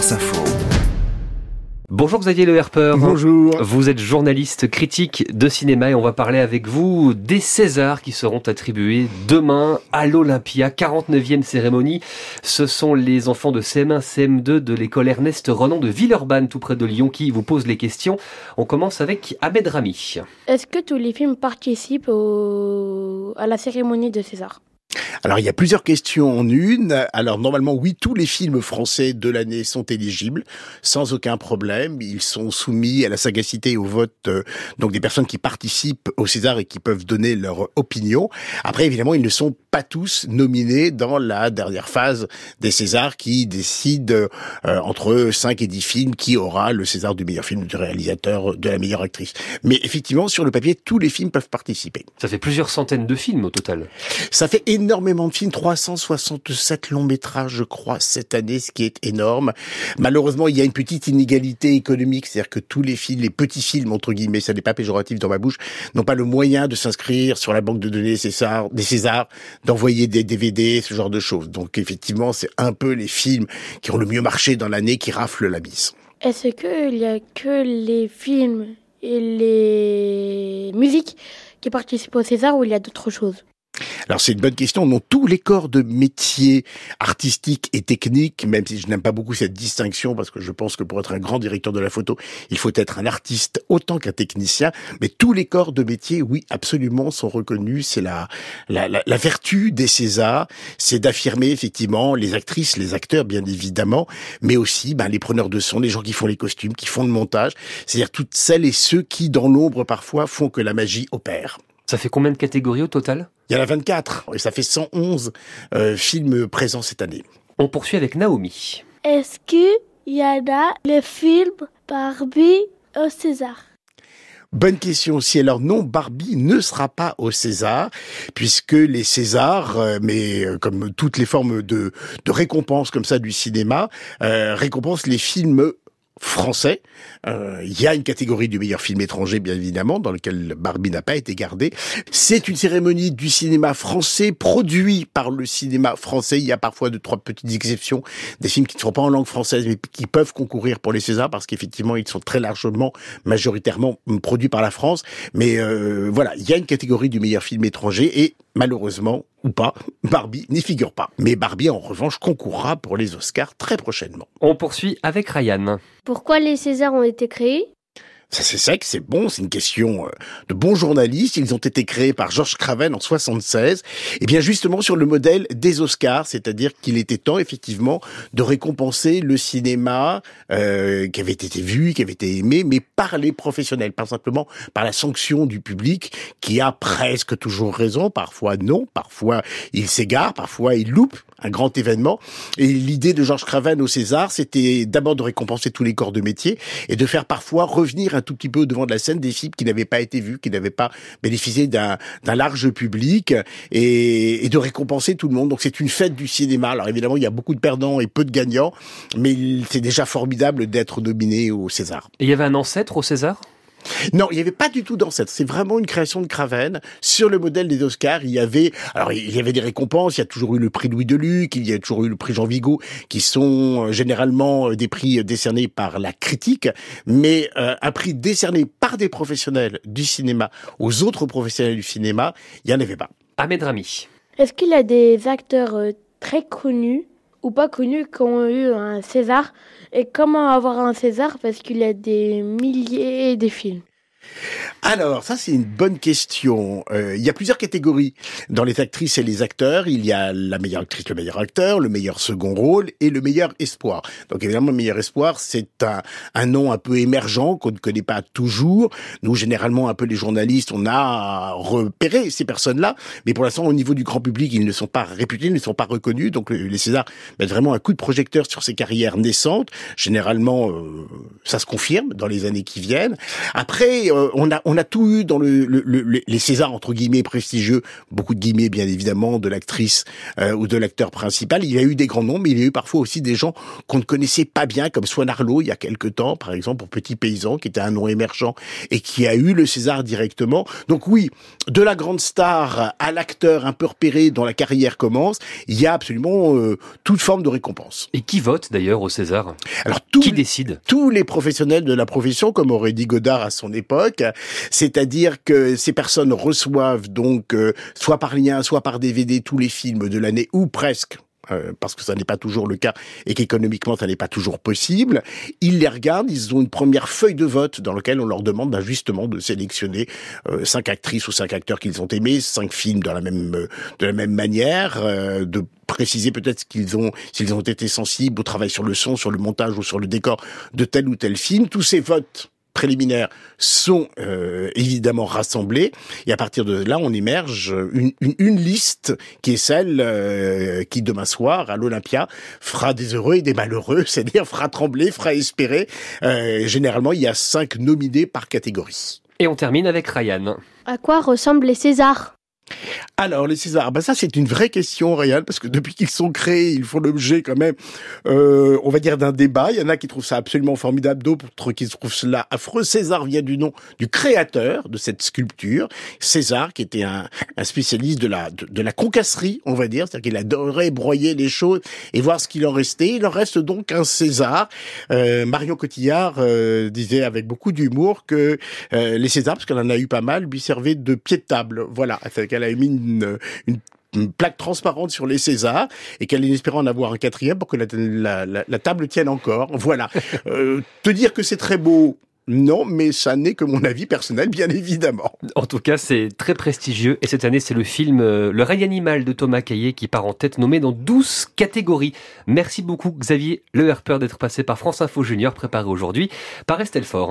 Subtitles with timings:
[0.00, 0.44] France Info.
[1.90, 2.94] Bonjour Xavier Le Herper.
[2.96, 3.62] Bonjour.
[3.62, 8.12] Vous êtes journaliste critique de cinéma et on va parler avec vous des Césars qui
[8.12, 12.00] seront attribués demain à l'Olympia, 49e cérémonie.
[12.42, 16.76] Ce sont les enfants de CM1, CM2 de l'école Ernest Renan de Villeurbanne, tout près
[16.76, 18.16] de Lyon, qui vous posent les questions.
[18.56, 20.16] On commence avec Ahmed Rami.
[20.46, 23.34] Est-ce que tous les films participent au...
[23.36, 24.62] à la cérémonie de César?
[25.22, 27.06] Alors il y a plusieurs questions en une.
[27.12, 30.44] Alors normalement oui, tous les films français de l'année sont éligibles
[30.82, 32.00] sans aucun problème.
[32.00, 34.42] Ils sont soumis à la sagacité et au vote euh,
[34.78, 38.30] donc des personnes qui participent au César et qui peuvent donner leur opinion.
[38.64, 42.26] Après évidemment, ils ne sont pas tous nominés dans la dernière phase
[42.60, 44.28] des Césars qui décide euh,
[44.64, 48.68] entre 5 et 10 films qui aura le César du meilleur film, du réalisateur, de
[48.68, 49.32] la meilleure actrice.
[49.62, 52.04] Mais effectivement, sur le papier, tous les films peuvent participer.
[52.20, 53.88] Ça fait plusieurs centaines de films au total.
[54.30, 58.98] Ça fait énormément de films, 367 longs métrages, je crois, cette année, ce qui est
[59.06, 59.52] énorme.
[59.98, 63.62] Malheureusement, il y a une petite inégalité économique, c'est-à-dire que tous les films, les petits
[63.62, 65.58] films, entre guillemets, ça n'est pas péjoratif dans ma bouche,
[65.94, 69.28] n'ont pas le moyen de s'inscrire sur la banque de données César, des Césars,
[69.64, 71.50] d'envoyer des DVD, ce genre de choses.
[71.50, 73.46] Donc effectivement, c'est un peu les films
[73.82, 75.92] qui ont le mieux marché dans l'année qui raflent la mise.
[76.20, 78.66] Est-ce qu'il y a que les films
[79.02, 81.16] et les musiques
[81.60, 83.44] qui participent au César ou il y a d'autres choses?
[84.08, 84.86] Alors c'est une bonne question.
[84.86, 86.64] Non, tous les corps de métiers
[86.98, 90.76] artistiques et techniques, même si je n'aime pas beaucoup cette distinction, parce que je pense
[90.76, 92.16] que pour être un grand directeur de la photo,
[92.50, 94.72] il faut être un artiste autant qu'un technicien.
[95.00, 97.86] Mais tous les corps de métiers, oui, absolument, sont reconnus.
[97.86, 98.28] C'est la,
[98.68, 100.46] la, la, vertu des Césars,
[100.78, 104.06] c'est d'affirmer effectivement les actrices, les acteurs, bien évidemment,
[104.40, 107.02] mais aussi ben, les preneurs de son, les gens qui font les costumes, qui font
[107.02, 107.52] le montage,
[107.86, 111.58] c'est-à-dire toutes celles et ceux qui, dans l'ombre parfois, font que la magie opère.
[111.90, 113.30] Ça fait combien de catégories au total?
[113.48, 115.32] Il y en a 24 et ça fait 111
[115.74, 117.24] euh, films présents cette année.
[117.58, 118.84] On poursuit avec Naomi.
[119.02, 121.50] Est-ce qu'il y en a le film
[121.88, 122.60] Barbie
[122.96, 123.64] au César?
[124.52, 125.40] Bonne question aussi.
[125.40, 127.90] Alors non, Barbie ne sera pas au César,
[128.36, 131.90] puisque les Césars, euh, mais euh, comme toutes les formes de,
[132.24, 133.88] de récompense comme ça du cinéma,
[134.22, 135.72] euh, récompensent les films
[136.20, 136.82] français.
[137.26, 140.90] Euh, il y a une catégorie du meilleur film étranger, bien évidemment, dans lequel Barbie
[140.90, 141.72] n'a pas été gardée.
[142.10, 146.38] C'est une cérémonie du cinéma français, produit par le cinéma français.
[146.38, 148.02] Il y a parfois de trois petites exceptions,
[148.40, 151.00] des films qui ne sont pas en langue française, mais qui peuvent concourir pour les
[151.00, 152.92] Césars, parce qu'effectivement, ils sont très largement,
[153.24, 155.02] majoritairement produits par la France.
[155.32, 159.50] Mais euh, voilà, il y a une catégorie du meilleur film étranger, et malheureusement, ou
[159.50, 161.10] pas, Barbie n'y figure pas.
[161.18, 164.28] Mais Barbie, en revanche, concourra pour les Oscars très prochainement.
[164.40, 165.78] On poursuit avec Ryan.
[166.04, 167.72] Pourquoi les Césars ont été créés?
[168.30, 170.10] Ça c'est sec, c'est bon, c'est une question euh,
[170.48, 171.36] de bons journalistes.
[171.36, 173.82] Ils ont été créés par Georges Craven en 76.
[174.20, 178.00] Et bien justement sur le modèle des Oscars, c'est-à-dire qu'il était temps effectivement
[178.32, 183.18] de récompenser le cinéma euh, qui avait été vu, qui avait été aimé, mais par
[183.18, 188.56] les professionnels, pas simplement par la sanction du public qui a presque toujours raison, parfois
[188.56, 189.42] non, parfois
[189.72, 192.18] il s'égare, parfois il loupe un grand événement.
[192.58, 196.20] Et l'idée de Georges Craven au César, c'était d'abord de récompenser tous les corps de
[196.20, 196.58] métier
[196.88, 199.52] et de faire parfois revenir un tout petit peu devant de la scène des films
[199.56, 200.90] qui n'avaient pas été vus, qui n'avaient pas
[201.22, 203.34] bénéficié d'un large public
[203.70, 205.48] et, et, de récompenser tout le monde.
[205.48, 206.70] Donc c'est une fête du cinéma.
[206.70, 208.72] Alors évidemment, il y a beaucoup de perdants et peu de gagnants,
[209.16, 209.36] mais
[209.70, 212.10] c'est déjà formidable d'être nominé au César.
[212.18, 213.40] Et il y avait un ancêtre au César?
[214.12, 215.30] Non, il n'y avait pas du tout d'ancêtre.
[215.30, 218.24] C'est vraiment une création de Craven sur le modèle des Oscars.
[218.24, 220.16] Il y avait, alors il y avait des récompenses.
[220.16, 222.16] Il y a toujours eu le prix Louis Deluc, il y a toujours eu le
[222.16, 226.68] prix Jean Vigo, qui sont euh, généralement euh, des prix décernés par la critique,
[227.06, 232.34] mais euh, un prix décerné par des professionnels du cinéma aux autres professionnels du cinéma,
[232.64, 233.10] il n'y en avait pas.
[233.36, 234.08] Ahmed Rami.
[234.38, 235.76] Est-ce qu'il y a des acteurs
[236.20, 237.09] très connus
[237.42, 239.52] ou pas connus qui ont eu un César
[239.92, 243.82] et comment avoir un César parce qu'il y a des milliers de films.
[244.82, 246.84] Alors, ça c'est une bonne question.
[246.90, 248.14] Euh, il y a plusieurs catégories
[248.48, 249.88] dans les actrices et les acteurs.
[249.88, 253.20] Il y a la meilleure actrice, le meilleur acteur, le meilleur second rôle et le
[253.20, 254.02] meilleur espoir.
[254.30, 256.02] Donc évidemment, le meilleur espoir, c'est un,
[256.34, 258.90] un nom un peu émergent qu'on ne connaît pas toujours.
[259.22, 262.96] Nous, généralement, un peu les journalistes, on a repéré ces personnes-là,
[263.26, 265.58] mais pour l'instant, au niveau du grand public, ils ne sont pas réputés, ils ne
[265.58, 266.30] sont pas reconnus.
[266.30, 267.04] Donc les Césars
[267.38, 269.68] mettent vraiment un coup de projecteur sur ces carrières naissantes.
[269.96, 271.06] Généralement, euh,
[271.44, 273.16] ça se confirme dans les années qui viennent.
[273.54, 277.22] Après, euh, on a on a tout eu dans le, le, les Césars entre guillemets
[277.22, 280.04] prestigieux, beaucoup de guillemets bien évidemment de l'actrice
[280.38, 281.64] euh, ou de l'acteur principal.
[281.64, 283.34] Il y a eu des grands noms, mais il y a eu parfois aussi des
[283.34, 283.54] gens
[283.86, 286.78] qu'on ne connaissait pas bien, comme Swan Arlo il y a quelque temps, par exemple
[286.78, 288.54] pour Petit Paysan, qui était un nom émergent
[288.90, 290.66] et qui a eu le César directement.
[290.88, 291.30] Donc oui,
[291.68, 295.86] de la grande star à l'acteur un peu repéré dont la carrière commence, il y
[295.86, 298.08] a absolument euh, toute forme de récompense.
[298.12, 299.54] Et qui vote d'ailleurs au César?
[299.84, 300.80] Alors qui décide?
[300.86, 303.90] Tous les professionnels de la profession, comme aurait dit Godard à son époque,
[304.70, 309.68] c'est-à-dire que ces personnes reçoivent donc euh, soit par lien, soit par DVD tous les
[309.68, 311.18] films de l'année ou presque
[311.50, 312.94] euh, parce que ça n'est pas toujours le cas
[313.26, 315.22] et qu'économiquement ça n'est pas toujours possible.
[315.60, 318.70] Ils les regardent, ils ont une première feuille de vote dans laquelle on leur demande
[318.70, 320.06] ben, justement de sélectionner
[320.48, 324.06] euh, cinq actrices ou cinq acteurs qu'ils ont aimés, cinq films de la même de
[324.06, 328.70] la même manière, euh, de préciser peut-être qu'ils ont s'ils ont été sensibles au travail
[328.70, 330.44] sur le son, sur le montage ou sur le décor
[330.74, 331.68] de tel ou tel film.
[331.68, 332.50] Tous ces votes
[332.80, 333.28] préliminaires
[333.58, 335.92] sont euh, évidemment rassemblés
[336.26, 340.82] et à partir de là on émerge une, une, une liste qui est celle euh,
[340.84, 342.26] qui demain soir à l'Olympia
[342.58, 345.88] fera des heureux et des malheureux, c'est-à-dire fera trembler, fera espérer.
[346.22, 349.20] Euh, généralement il y a cinq nominés par catégorie.
[349.38, 350.56] Et on termine avec Ryan.
[350.86, 352.34] À quoi ressemblent les Césars?
[353.20, 356.32] Alors les Césars, ben ça c'est une vraie question, Ryan, parce que depuis qu'ils sont
[356.32, 357.74] créés, ils font l'objet quand même,
[358.26, 359.72] euh, on va dire d'un débat.
[359.72, 362.82] Il y en a qui trouvent ça absolument formidable, d'autres qui trouvent cela affreux.
[362.82, 365.88] César vient du nom du créateur de cette sculpture,
[366.18, 367.28] César, qui était un,
[367.62, 371.80] spécialiste de la de, la concasserie, on va dire, c'est-à-dire qu'il adorait broyer les choses
[372.14, 373.16] et voir ce qu'il en restait.
[373.16, 374.70] Il en reste donc un César.
[375.12, 378.56] Euh, Marion Cotillard euh, disait avec beaucoup d'humour que
[378.94, 381.42] euh, les Césars, parce qu'elle en a eu pas mal, lui servaient de pied de
[381.42, 381.84] table.
[381.90, 382.18] Voilà,
[382.48, 383.09] qu'elle a mis une,
[384.14, 387.76] une plaque transparente sur les Césars et qu'elle espérait en avoir un quatrième pour que
[387.76, 387.86] la,
[388.46, 389.70] la, la, table tienne encore.
[389.76, 390.08] Voilà.
[390.46, 392.16] Euh, te dire que c'est très beau.
[392.48, 395.32] Non, mais ça n'est que mon avis personnel, bien évidemment.
[395.54, 397.18] En tout cas, c'est très prestigieux.
[397.22, 400.26] Et cette année, c'est le film euh, Le règne animal de Thomas Caillé qui part
[400.26, 402.12] en tête, nommé dans 12 catégories.
[402.48, 406.28] Merci beaucoup, Xavier Le Herper, d'être passé par France Info Junior, préparé aujourd'hui
[406.66, 407.28] par Estelle Fort.